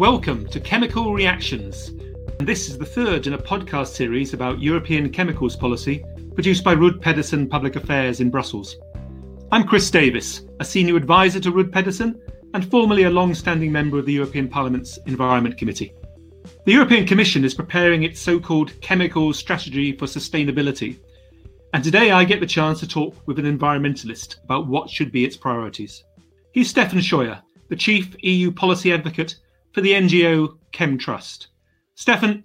[0.00, 1.90] Welcome to Chemical Reactions.
[2.38, 6.02] This is the third in a podcast series about European chemicals policy
[6.34, 8.76] produced by Rud Pedersen Public Affairs in Brussels.
[9.52, 12.18] I'm Chris Davies, a senior advisor to Rud Pedersen
[12.54, 15.92] and formerly a long standing member of the European Parliament's Environment Committee.
[16.64, 20.98] The European Commission is preparing its so called Chemicals Strategy for Sustainability.
[21.74, 25.26] And today I get the chance to talk with an environmentalist about what should be
[25.26, 26.04] its priorities.
[26.52, 29.36] He's Stefan Scheuer, the Chief EU Policy Advocate
[29.72, 31.48] for the NGO CHEM Trust.
[31.94, 32.44] Stefan,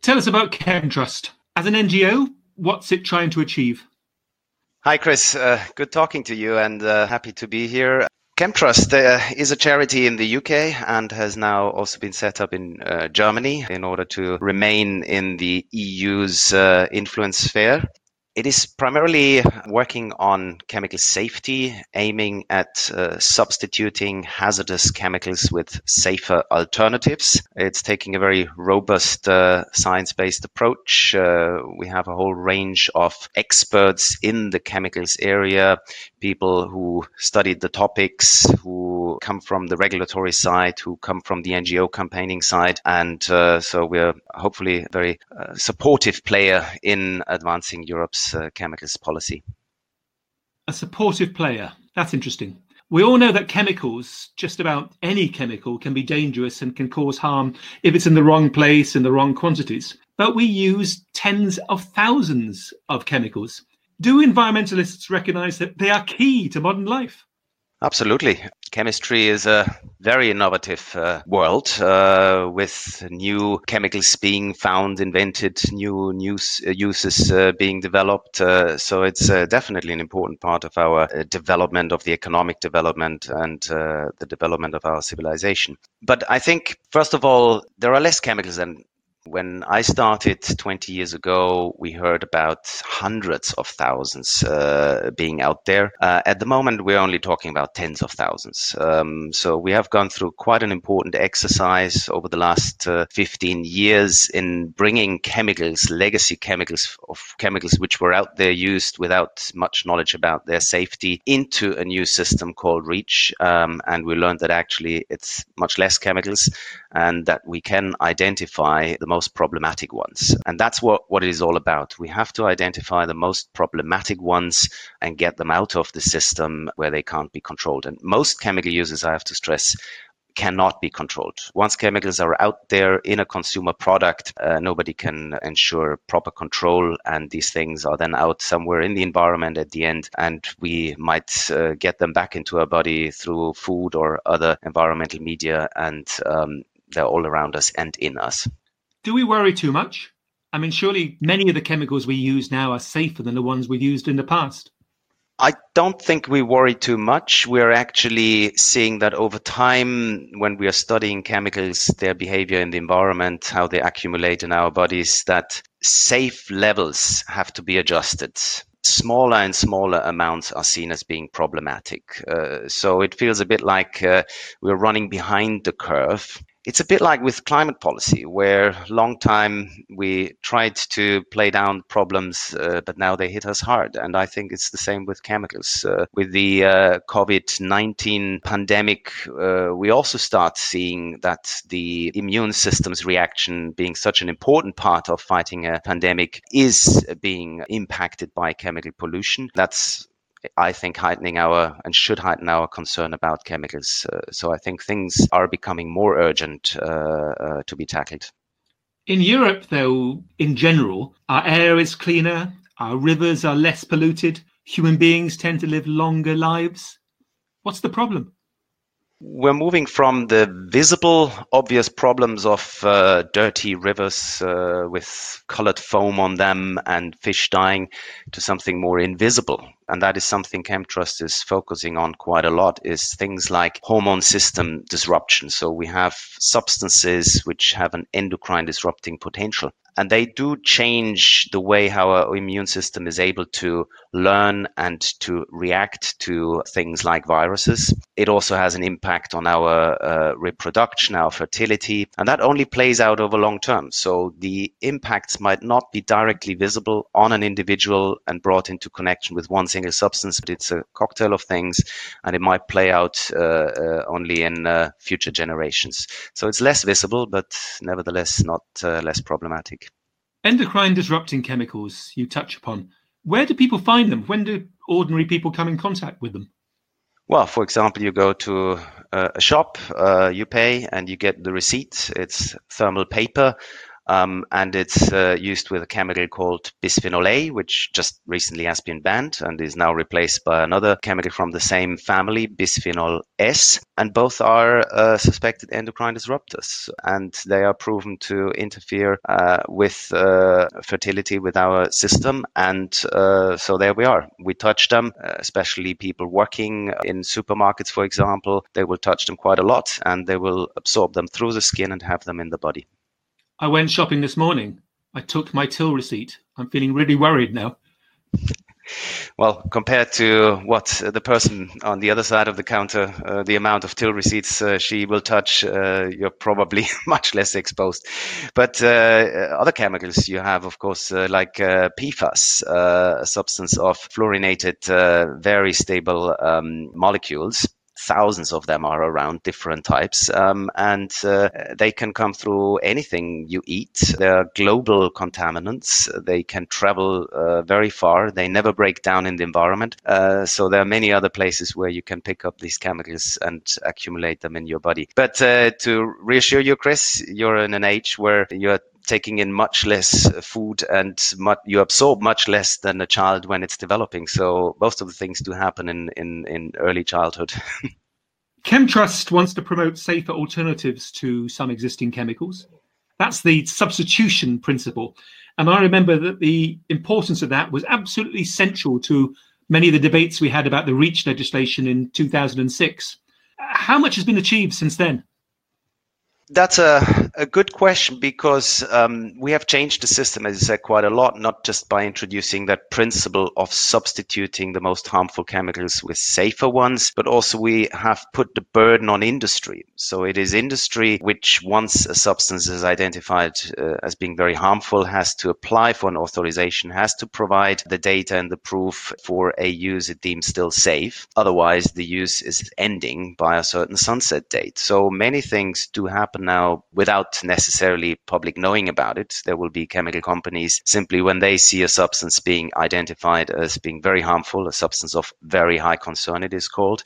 [0.00, 1.32] tell us about CHEM Trust.
[1.56, 3.84] As an NGO, what's it trying to achieve?
[4.84, 5.34] Hi, Chris.
[5.34, 8.06] Uh, good talking to you and uh, happy to be here.
[8.38, 10.50] CHEM Trust uh, is a charity in the UK
[10.88, 15.36] and has now also been set up in uh, Germany in order to remain in
[15.36, 17.84] the EU's uh, influence sphere.
[18.34, 26.42] It is primarily working on chemical safety, aiming at uh, substituting hazardous chemicals with safer
[26.50, 27.42] alternatives.
[27.56, 31.14] It's taking a very robust uh, science based approach.
[31.14, 35.76] Uh, we have a whole range of experts in the chemicals area,
[36.18, 41.50] people who studied the topics, who come from the regulatory side, who come from the
[41.50, 42.80] NGO campaigning side.
[42.86, 48.96] And uh, so we're hopefully a very uh, supportive player in advancing Europe's uh, chemicals
[48.96, 49.42] policy.
[50.68, 51.72] A supportive player.
[51.94, 52.62] That's interesting.
[52.90, 57.16] We all know that chemicals, just about any chemical, can be dangerous and can cause
[57.16, 59.96] harm if it's in the wrong place in the wrong quantities.
[60.18, 63.64] But we use tens of thousands of chemicals.
[64.00, 67.24] Do environmentalists recognize that they are key to modern life?
[67.82, 68.40] Absolutely.
[68.70, 69.66] Chemistry is a
[70.00, 77.32] very innovative uh, world uh, with new chemicals being found, invented, new, new uh, uses
[77.32, 78.40] uh, being developed.
[78.40, 83.28] Uh, so it's uh, definitely an important part of our development, of the economic development,
[83.28, 85.76] and the development of our civilization.
[86.02, 88.84] But I think, first of all, there are less chemicals than
[89.24, 95.64] when I started 20 years ago, we heard about hundreds of thousands uh, being out
[95.64, 95.92] there.
[96.00, 98.74] Uh, at the moment, we're only talking about tens of thousands.
[98.78, 103.64] Um, so we have gone through quite an important exercise over the last uh, 15
[103.64, 109.86] years in bringing chemicals, legacy chemicals of chemicals which were out there used without much
[109.86, 113.32] knowledge about their safety into a new system called REACH.
[113.38, 116.50] Um, and we learned that actually it's much less chemicals
[116.90, 120.36] and that we can identify the most problematic ones.
[120.46, 121.98] And that's what, what it is all about.
[121.98, 124.68] We have to identify the most problematic ones
[125.00, 127.86] and get them out of the system where they can't be controlled.
[127.86, 129.76] And most chemical users, I have to stress,
[130.34, 131.38] cannot be controlled.
[131.54, 136.96] Once chemicals are out there in a consumer product, uh, nobody can ensure proper control,
[137.04, 140.94] and these things are then out somewhere in the environment at the end, and we
[140.98, 146.06] might uh, get them back into our body through food or other environmental media, and
[146.26, 148.48] um, they're all around us and in us.
[149.04, 150.12] Do we worry too much?
[150.52, 153.68] I mean, surely many of the chemicals we use now are safer than the ones
[153.68, 154.70] we've used in the past.
[155.40, 157.46] I don't think we worry too much.
[157.48, 162.78] We're actually seeing that over time, when we are studying chemicals, their behavior in the
[162.78, 168.38] environment, how they accumulate in our bodies, that safe levels have to be adjusted.
[168.84, 172.22] Smaller and smaller amounts are seen as being problematic.
[172.28, 174.22] Uh, so it feels a bit like uh,
[174.60, 179.84] we're running behind the curve it's a bit like with climate policy, where long time
[179.96, 183.96] we tried to play down problems, uh, but now they hit us hard.
[183.96, 185.84] And I think it's the same with chemicals.
[185.84, 192.52] Uh, with the uh, COVID 19 pandemic, uh, we also start seeing that the immune
[192.52, 198.52] system's reaction, being such an important part of fighting a pandemic, is being impacted by
[198.52, 199.48] chemical pollution.
[199.54, 200.06] That's
[200.56, 204.06] I think heightening our and should heighten our concern about chemicals.
[204.12, 208.30] Uh, so I think things are becoming more urgent uh, uh, to be tackled.
[209.06, 214.96] In Europe, though, in general, our air is cleaner, our rivers are less polluted, human
[214.96, 216.98] beings tend to live longer lives.
[217.62, 218.32] What's the problem?
[219.24, 226.18] we're moving from the visible, obvious problems of uh, dirty rivers uh, with colored foam
[226.18, 227.88] on them and fish dying
[228.32, 229.64] to something more invisible.
[229.92, 233.78] And that is something CHEM Trust is focusing on quite a lot is things like
[233.82, 235.50] hormone system disruption.
[235.50, 241.60] So we have substances which have an endocrine disrupting potential and they do change the
[241.60, 247.26] way how our immune system is able to learn and to react to things like
[247.26, 247.94] viruses.
[248.16, 253.00] it also has an impact on our uh, reproduction, our fertility, and that only plays
[253.00, 253.90] out over long term.
[253.90, 259.34] So the impacts might not be directly visible on an individual and brought into connection
[259.34, 261.80] with one single substance, but it's a cocktail of things,
[262.24, 266.06] and it might play out uh, uh, only in uh, future generations.
[266.34, 269.81] So it's less visible, but nevertheless not uh, less problematic.
[270.44, 272.90] Endocrine disrupting chemicals you touch upon.
[273.24, 274.24] Where do people find them?
[274.24, 276.50] When do ordinary people come in contact with them?
[277.28, 278.78] Well, for example, you go to
[279.12, 282.10] a shop, uh, you pay, and you get the receipt.
[282.16, 283.54] It's thermal paper
[284.06, 288.80] um, and it's uh, used with a chemical called bisphenol A, which just recently has
[288.80, 293.80] been banned and is now replaced by another chemical from the same family, bisphenol S.
[293.96, 300.12] And both are uh, suspected endocrine disruptors, and they are proven to interfere uh, with
[300.12, 302.44] uh, fertility with our system.
[302.56, 304.28] And uh, so there we are.
[304.42, 308.64] We touch them, uh, especially people working in supermarkets, for example.
[308.72, 311.92] They will touch them quite a lot, and they will absorb them through the skin
[311.92, 312.86] and have them in the body.
[313.58, 314.80] I went shopping this morning.
[315.14, 316.38] I took my till receipt.
[316.56, 317.76] I'm feeling really worried now.
[319.38, 323.56] Well, compared to what the person on the other side of the counter, uh, the
[323.56, 328.06] amount of till receipts uh, she will touch, uh, you're probably much less exposed.
[328.54, 333.98] But uh, other chemicals you have, of course, uh, like uh, PFAS, a substance of
[333.98, 337.66] fluorinated, very stable um, molecules
[338.06, 343.46] thousands of them are around different types um, and uh, they can come through anything
[343.48, 344.14] you eat.
[344.18, 346.08] They're global contaminants.
[346.24, 348.30] They can travel uh, very far.
[348.30, 349.96] They never break down in the environment.
[350.04, 353.62] Uh, so there are many other places where you can pick up these chemicals and
[353.82, 355.08] accumulate them in your body.
[355.14, 359.86] But uh, to reassure you chris you're in an age where you're taking in much
[359.86, 364.26] less food and much, you absorb much less than a child when it's developing.
[364.26, 367.52] So most of the things do happen in, in, in early childhood.
[368.64, 372.68] CHEM Trust wants to promote safer alternatives to some existing chemicals.
[373.18, 375.16] That's the substitution principle.
[375.58, 379.34] And I remember that the importance of that was absolutely central to
[379.68, 383.16] many of the debates we had about the REACH legislation in 2006.
[383.58, 385.24] How much has been achieved since then?
[386.50, 390.82] That's a, a good question because um, we have changed the system, as you said,
[390.82, 396.02] quite a lot, not just by introducing that principle of substituting the most harmful chemicals
[396.02, 399.86] with safer ones, but also we have put the burden on industry.
[399.94, 405.04] So it is industry which, once a substance is identified uh, as being very harmful,
[405.04, 409.54] has to apply for an authorization, has to provide the data and the proof for
[409.56, 411.28] a use it deems still safe.
[411.36, 414.76] Otherwise, the use is ending by a certain sunset date.
[414.76, 419.34] So many things do happen now without necessarily public knowing about it.
[419.44, 424.02] There will be chemical companies simply when they see a substance being identified as being
[424.02, 427.02] very harmful, a substance of very high concern, it is called.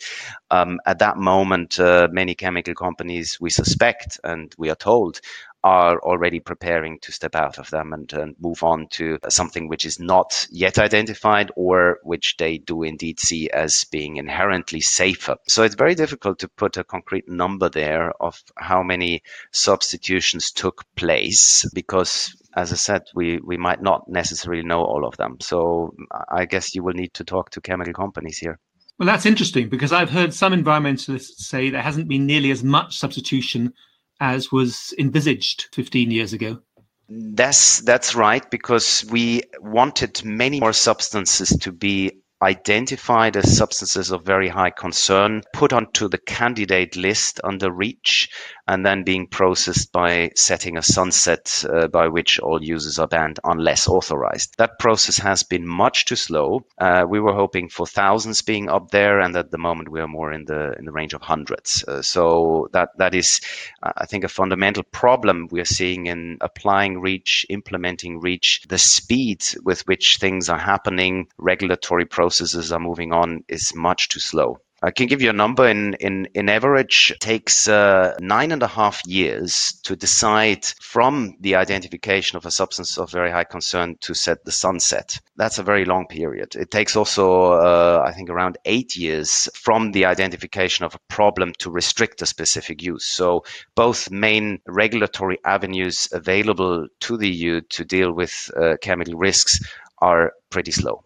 [0.50, 5.20] Um, at that moment, uh, many chemical companies, we suspect and we are told,
[5.66, 9.84] are already preparing to step out of them and, and, move on to something which
[9.84, 15.34] is not yet identified or which they do indeed see as being inherently safer.
[15.48, 20.84] So it's very difficult to put a concrete number there of how many substitutions took
[20.94, 25.36] place because as I said, we, we might not necessarily know all of them.
[25.40, 25.94] So
[26.30, 28.60] I guess you will need to talk to chemical companies here.
[28.98, 32.96] Well, that's interesting because I've heard some environmentalists say there hasn't been nearly as much
[32.96, 33.74] substitution
[34.20, 36.60] as was envisaged 15 years ago.
[37.08, 42.12] That's that's right because we wanted many more substances to be
[42.46, 48.28] identified as substances of very high concern, put onto the candidate list under REACH,
[48.68, 53.40] and then being processed by setting a sunset uh, by which all users are banned
[53.42, 54.54] unless authorized.
[54.58, 56.64] That process has been much too slow.
[56.78, 60.08] Uh, we were hoping for thousands being up there, and at the moment we are
[60.08, 61.84] more in the in the range of hundreds.
[61.86, 63.40] Uh, so that that is,
[63.82, 68.62] uh, I think, a fundamental problem we are seeing in applying REACH, implementing REACH.
[68.68, 74.20] The speed with which things are happening, regulatory processes are moving on, is much too
[74.20, 74.58] slow.
[74.82, 75.66] I can give you a number.
[75.66, 81.34] In in in average, it takes uh, nine and a half years to decide from
[81.40, 85.18] the identification of a substance of very high concern to set the sunset.
[85.36, 86.54] That's a very long period.
[86.56, 91.54] It takes also, uh, I think, around eight years from the identification of a problem
[91.60, 93.06] to restrict a specific use.
[93.06, 99.58] So both main regulatory avenues available to the EU to deal with uh, chemical risks
[100.02, 101.05] are pretty slow.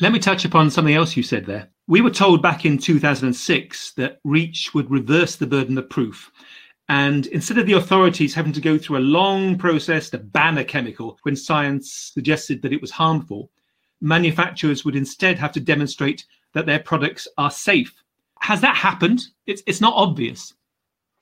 [0.00, 1.68] Let me touch upon something else you said there.
[1.86, 6.30] We were told back in 2006 that REACH would reverse the burden of proof.
[6.88, 10.64] And instead of the authorities having to go through a long process to ban a
[10.64, 13.50] chemical when science suggested that it was harmful,
[14.00, 18.02] manufacturers would instead have to demonstrate that their products are safe.
[18.40, 19.22] Has that happened?
[19.46, 20.54] It's, it's not obvious.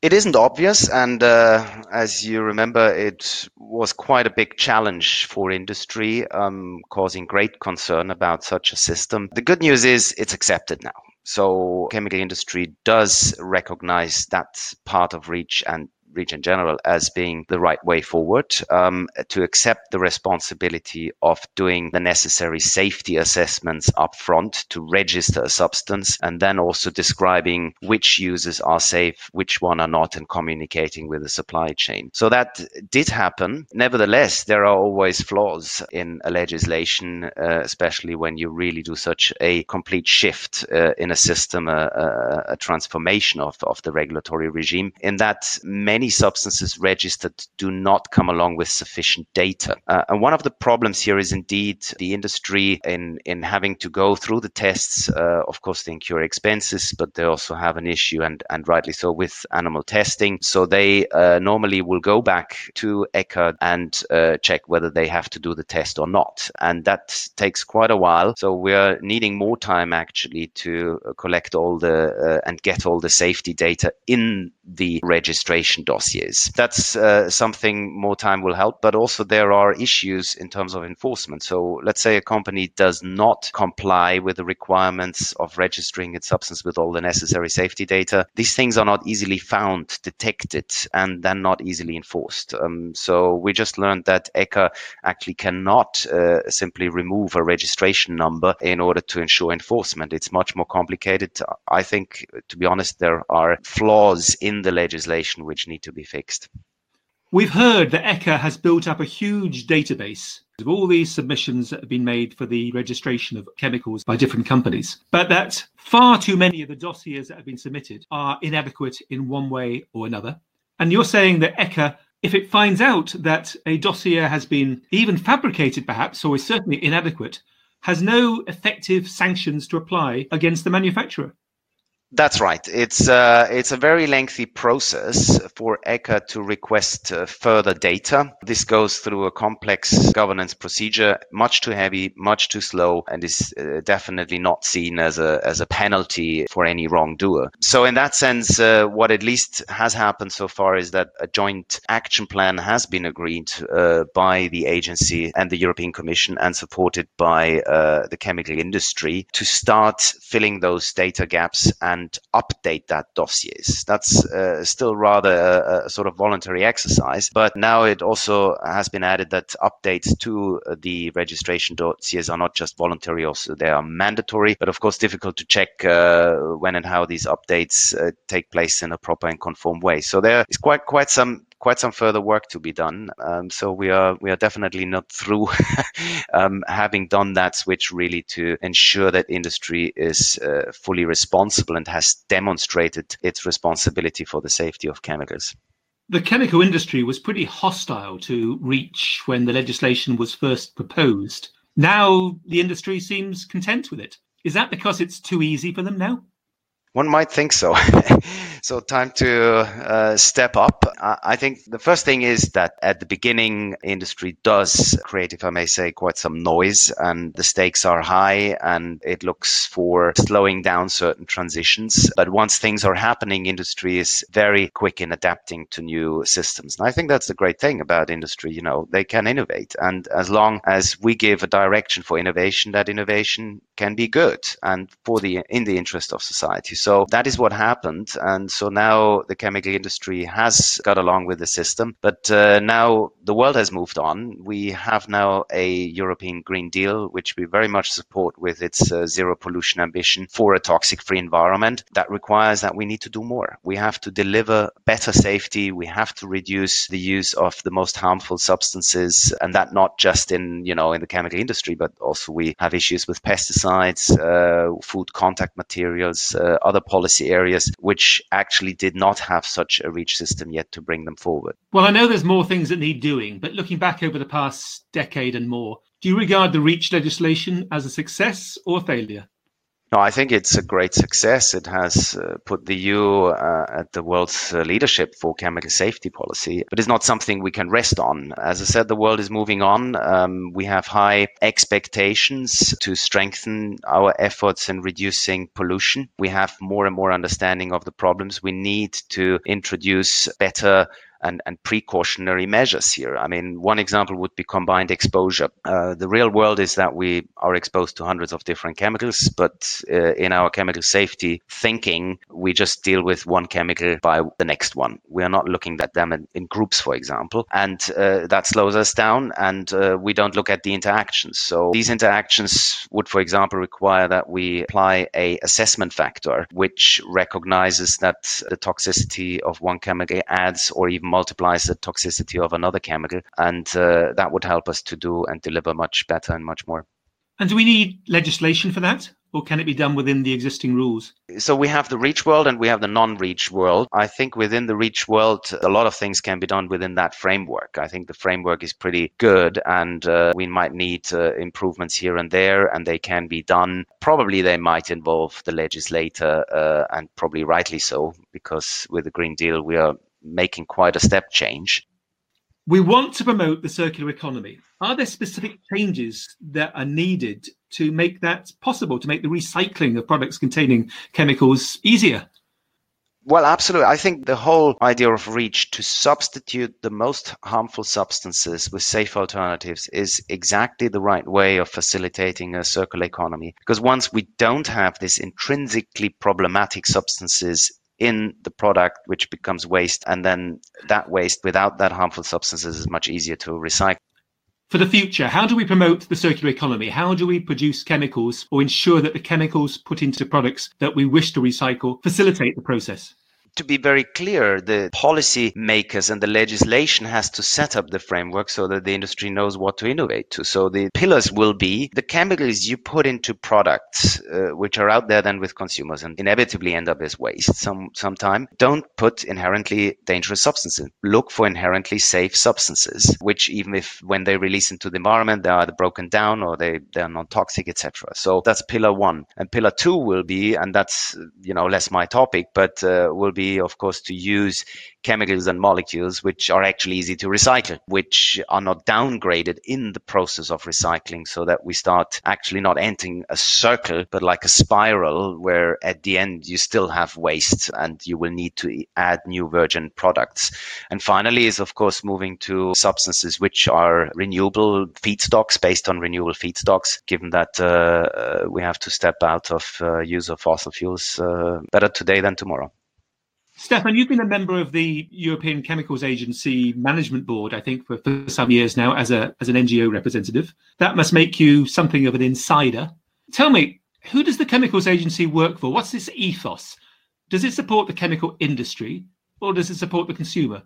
[0.02, 5.50] It isn't obvious, and uh, as you remember, it was quite a big challenge for
[5.50, 9.28] industry, um, causing great concern about such a system.
[9.35, 10.95] The good news is it's accepted now.
[11.25, 17.61] So, chemical industry does recognize that part of REACH and In general as being the
[17.61, 24.67] right way forward um, to accept the responsibility of doing the necessary safety assessments upfront
[24.69, 29.88] to register a substance and then also describing which users are safe, which one are
[29.88, 32.11] not, and communicating with the supply chain.
[32.12, 33.67] So that did happen.
[33.73, 39.33] Nevertheless, there are always flaws in a legislation, uh, especially when you really do such
[39.40, 44.49] a complete shift uh, in a system, a, a, a transformation of, of the regulatory
[44.49, 49.76] regime, in that many many substances registered do not come along with sufficient data.
[49.87, 53.90] Uh, and one of the problems here is indeed the industry in, in having to
[53.90, 55.11] go through the tests.
[55.11, 58.95] Uh, of course, they incur expenses, but they also have an issue, and, and rightly
[58.95, 60.38] so, with animal testing.
[60.40, 65.28] So they uh, normally will go back to ECHA and uh, check whether they have
[65.30, 66.50] to do the test or not.
[66.61, 68.35] And that takes quite a while.
[68.38, 73.11] So we're needing more time actually to collect all the uh, and get all the
[73.11, 76.52] safety data in the registration dossiers.
[76.54, 80.85] That's uh, something more time will help, but also there are issues in terms of
[80.85, 81.42] enforcement.
[81.42, 86.64] So let's say a company does not comply with the requirements of registering its substance
[86.64, 88.26] with all the necessary safety data.
[88.37, 92.54] These things are not easily found, detected, and then not easily enforced.
[92.54, 94.70] Um, so we just learned that ECHA
[95.02, 100.12] actually cannot uh, simply remove a registration number in order to ensure enforcement.
[100.12, 101.32] It's much more complicated.
[101.66, 106.04] I think, to be honest, there are flaws in the legislation which need to be
[106.04, 106.49] fixed.
[107.32, 111.78] We've heard that ECHA has built up a huge database of all these submissions that
[111.78, 116.37] have been made for the registration of chemicals by different companies, but that far too
[116.37, 120.40] many of the dossiers that have been submitted are inadequate in one way or another.
[120.80, 125.16] And you're saying that ECHA, if it finds out that a dossier has been even
[125.16, 127.42] fabricated, perhaps, or is certainly inadequate,
[127.82, 131.34] has no effective sanctions to apply against the manufacturer.
[132.12, 132.67] That's right.
[132.67, 138.35] It's uh, it's a very lengthy process for ECHA to request uh, further data.
[138.45, 143.55] This goes through a complex governance procedure, much too heavy, much too slow, and is
[143.57, 147.52] uh, definitely not seen as a as a penalty for any wrongdoer.
[147.61, 151.29] So, in that sense, uh, what at least has happened so far is that a
[151.29, 156.57] joint action plan has been agreed uh, by the agency and the European Commission, and
[156.57, 162.87] supported by uh, the chemical industry to start filling those data gaps and and update
[162.87, 163.85] that dossiers.
[163.87, 168.88] That's uh, still rather a, a, sort of voluntary exercise, but now it also has
[168.88, 173.83] been added that updates to the registration dossiers are not just voluntary, also they are
[173.83, 178.50] mandatory, but of course difficult to check uh, when and how these updates uh, take
[178.50, 180.00] place in a proper and conform way.
[180.00, 183.11] So there is quite quite some quite some further work to be done.
[183.23, 185.49] Um, so we are we are definitely not through
[186.35, 191.87] um, having done that switch really to ensure that industry is uh, fully responsible and
[191.87, 195.55] has demonstrated its responsibility for the safety of chemicals.
[196.09, 201.50] The chemical industry was pretty hostile to REACH when the legislation was first proposed.
[201.76, 204.17] Now the industry seems content with it.
[204.45, 206.25] Is that because it's too easy for them now?
[206.92, 207.76] One might think so.
[208.62, 210.85] so time to uh, step up.
[211.00, 215.50] I think the first thing is that at the beginning, industry does create, if I
[215.50, 220.62] may say, quite some noise, and the stakes are high, and it looks for slowing
[220.62, 222.11] down certain transitions.
[222.16, 226.88] But once things are happening, industry is very quick in adapting to new systems, and
[226.88, 228.52] I think that's the great thing about industry.
[228.52, 232.73] You know, they can innovate, and as long as we give a direction for innovation,
[232.73, 236.75] that innovation can be good and for the in the interest of society.
[236.80, 238.08] So that is what happened.
[238.20, 241.94] And so now the chemical industry has got along with the system.
[242.00, 244.37] But uh, now the world has moved on.
[244.42, 249.06] We have now a European Green Deal, which we very much support with its uh,
[249.06, 251.84] zero pollution ambition for a toxic free environment.
[251.92, 253.58] That requires that we need to do more.
[253.62, 255.72] We have to deliver better safety.
[255.72, 259.34] We have to reduce the use of the most harmful substances.
[259.40, 262.72] And that not just in, you know, in the chemical industry, but also we have
[262.72, 269.19] issues with pesticides, uh, food contact materials, uh, other policy areas which actually did not
[269.19, 271.57] have such a reach system yet to bring them forward.
[271.73, 274.87] Well, I know there's more things that need doing, but looking back over the past
[274.93, 279.29] decade and more, do you regard the REACH legislation as a success or failure?
[279.92, 281.52] No, I think it's a great success.
[281.52, 286.11] It has uh, put the EU uh, at the world's uh, leadership for chemical safety
[286.11, 288.32] policy, but it's not something we can rest on.
[288.40, 289.97] As I said, the world is moving on.
[289.97, 296.09] Um, we have high expectations to strengthen our efforts in reducing pollution.
[296.20, 298.40] We have more and more understanding of the problems.
[298.40, 300.87] We need to introduce better
[301.23, 303.17] and, and precautionary measures here.
[303.17, 305.50] I mean, one example would be combined exposure.
[305.65, 309.83] Uh, the real world is that we are exposed to hundreds of different chemicals, but
[309.91, 314.77] uh, in our chemical safety thinking, we just deal with one chemical by the next
[314.77, 314.99] one.
[315.09, 318.77] We are not looking at them in, in groups, for example, and uh, that slows
[318.77, 321.39] us down, and uh, we don't look at the interactions.
[321.39, 327.99] So these interactions would, for example, require that we apply a assessment factor, which recognizes
[327.99, 333.21] that the toxicity of one chemical adds or even multiplies the toxicity of another chemical.
[333.37, 336.87] And uh, that would help us to do and deliver much better and much more.
[337.38, 339.11] And do we need legislation for that?
[339.33, 341.14] Or can it be done within the existing rules?
[341.38, 343.87] So we have the REACH world and we have the non REACH world.
[343.93, 347.14] I think within the REACH world, a lot of things can be done within that
[347.14, 347.79] framework.
[347.79, 352.17] I think the framework is pretty good and uh, we might need uh, improvements here
[352.17, 353.85] and there and they can be done.
[354.00, 359.37] Probably they might involve the legislator uh, and probably rightly so because with the Green
[359.37, 361.87] Deal, we are making quite a step change.
[362.67, 364.61] We want to promote the circular economy.
[364.81, 369.99] Are there specific changes that are needed to make that possible, to make the recycling
[369.99, 372.29] of products containing chemicals easier?
[373.25, 373.87] Well, absolutely.
[373.87, 379.15] I think the whole idea of REACH to substitute the most harmful substances with safe
[379.17, 383.55] alternatives is exactly the right way of facilitating a circular economy.
[383.59, 390.02] Because once we don't have these intrinsically problematic substances in the product, which becomes waste.
[390.07, 393.99] And then that waste without that harmful substances is much easier to recycle.
[394.71, 396.88] For the future, how do we promote the circular economy?
[396.88, 401.04] How do we produce chemicals or ensure that the chemicals put into products that we
[401.04, 403.14] wish to recycle facilitate the process?
[403.57, 407.99] To be very clear, the policy makers and the legislation has to set up the
[407.99, 410.45] framework so that the industry knows what to innovate to.
[410.45, 415.09] So the pillars will be the chemicals you put into products, uh, which are out
[415.09, 418.49] there then with consumers and inevitably end up as waste some sometime.
[418.59, 420.88] Don't put inherently dangerous substances.
[421.02, 425.50] Look for inherently safe substances, which even if when they release into the environment, they
[425.50, 428.11] are either broken down or they, they are non-toxic, etc.
[428.14, 429.25] So that's pillar one.
[429.37, 433.33] And pillar two will be, and that's, you know, less my topic, but uh, will
[433.33, 434.64] be be, of course, to use
[435.02, 440.00] chemicals and molecules which are actually easy to recycle, which are not downgraded in the
[440.15, 444.49] process of recycling so that we start actually not entering a circle, but like a
[444.49, 449.21] spiral where at the end you still have waste and you will need to add
[449.26, 450.50] new virgin products.
[450.91, 456.34] And finally is, of course, moving to substances which are renewable feedstocks based on renewable
[456.34, 460.73] feedstocks, given that uh, uh, we have to step out of uh, use of fossil
[460.73, 462.71] fuels uh, better today than tomorrow.
[463.62, 467.99] Stefan, you've been a member of the European Chemicals Agency Management Board, I think, for,
[467.99, 470.54] for some years now as a as an NGO representative.
[470.78, 472.90] That must make you something of an insider.
[473.32, 475.70] Tell me, who does the Chemicals Agency work for?
[475.70, 476.75] What's this ethos?
[477.28, 479.04] Does it support the chemical industry
[479.42, 480.62] or does it support the consumer?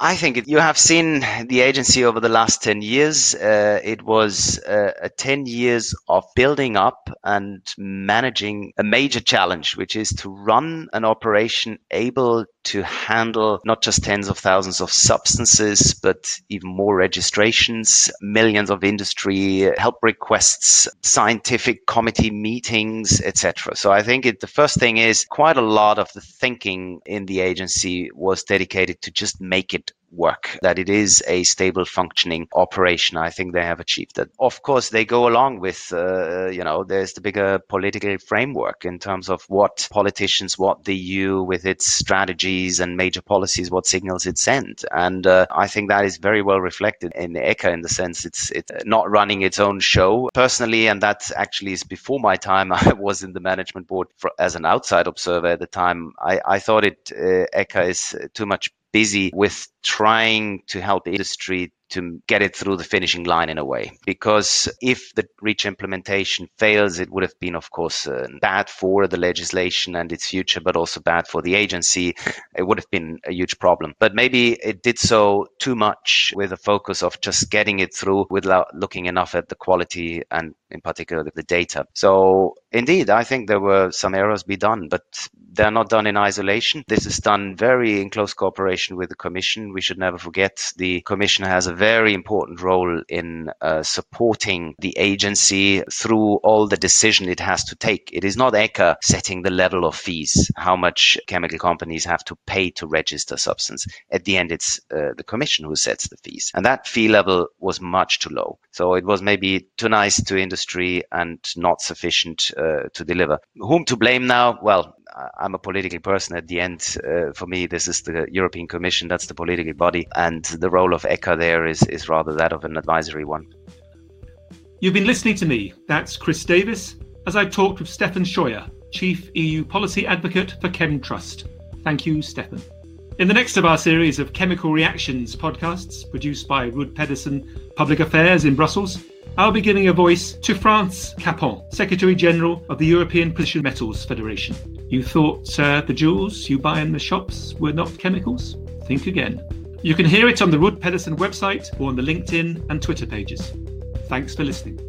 [0.00, 3.34] I think you have seen the agency over the last 10 years.
[3.34, 9.76] Uh, it was uh, a 10 years of building up and managing a major challenge,
[9.76, 14.92] which is to run an operation able to handle not just tens of thousands of
[14.92, 23.74] substances, but even more registrations, millions of industry help requests, scientific committee meetings, etc.
[23.74, 27.26] So I think it, the first thing is quite a lot of the thinking in
[27.26, 32.48] the agency was dedicated to just make it work, that it is a stable functioning
[32.54, 33.16] operation.
[33.16, 34.28] I think they have achieved that.
[34.38, 38.98] Of course, they go along with, uh, you know, there's the bigger political framework in
[38.98, 44.26] terms of what politicians, what the EU with its strategies and major policies, what signals
[44.26, 44.84] it sends.
[44.90, 48.50] And uh, I think that is very well reflected in ECHA in the sense it's,
[48.50, 50.88] it's not running its own show personally.
[50.88, 52.72] And that actually is before my time.
[52.78, 56.12] I was in the management board for, as an outside observer at the time.
[56.18, 61.72] I, I thought it, uh, ECHA is too much busy with trying to help industry
[61.90, 63.92] to get it through the finishing line in a way.
[64.04, 69.06] Because if the REACH implementation fails, it would have been, of course, uh, bad for
[69.06, 72.14] the legislation and its future, but also bad for the agency.
[72.54, 73.94] It would have been a huge problem.
[73.98, 78.26] But maybe it did so too much with a focus of just getting it through
[78.30, 81.86] without looking enough at the quality and in particular the data.
[81.94, 85.02] So indeed, I think there were some errors be done, but
[85.52, 86.84] they're not done in isolation.
[86.88, 89.72] This is done very in close cooperation with the Commission.
[89.72, 94.96] We should never forget the Commission has a very important role in uh, supporting the
[94.96, 98.10] agency through all the decision it has to take.
[98.12, 102.36] It is not ECHA setting the level of fees, how much chemical companies have to
[102.46, 103.86] pay to register substance.
[104.10, 106.52] At the end, it's uh, the Commission who sets the fees.
[106.54, 108.58] And that fee level was much too low.
[108.78, 113.40] So it was maybe too nice to industry and not sufficient uh, to deliver.
[113.56, 114.56] Whom to blame now?
[114.62, 114.94] Well,
[115.40, 116.96] I'm a political person at the end.
[117.02, 120.06] Uh, for me, this is the European Commission, that's the political body.
[120.14, 123.46] And the role of ECHA there is, is rather that of an advisory one.
[124.80, 126.94] You've been listening to me, that's Chris Davies,
[127.26, 131.48] as I've talked with Stefan Scheuer, Chief EU Policy Advocate for CHEM Trust.
[131.82, 132.62] Thank you, Stefan.
[133.18, 137.98] In the next of our series of chemical reactions podcasts, produced by Rud Pedersen Public
[137.98, 139.02] Affairs in Brussels,
[139.36, 144.04] I'll be giving a voice to France Capon, Secretary General of the European Precious Metals
[144.04, 144.54] Federation.
[144.88, 148.56] You thought the jewels you buy in the shops were not chemicals?
[148.86, 149.42] Think again.
[149.82, 153.04] You can hear it on the Rud Pedersen website or on the LinkedIn and Twitter
[153.04, 153.52] pages.
[154.06, 154.87] Thanks for listening.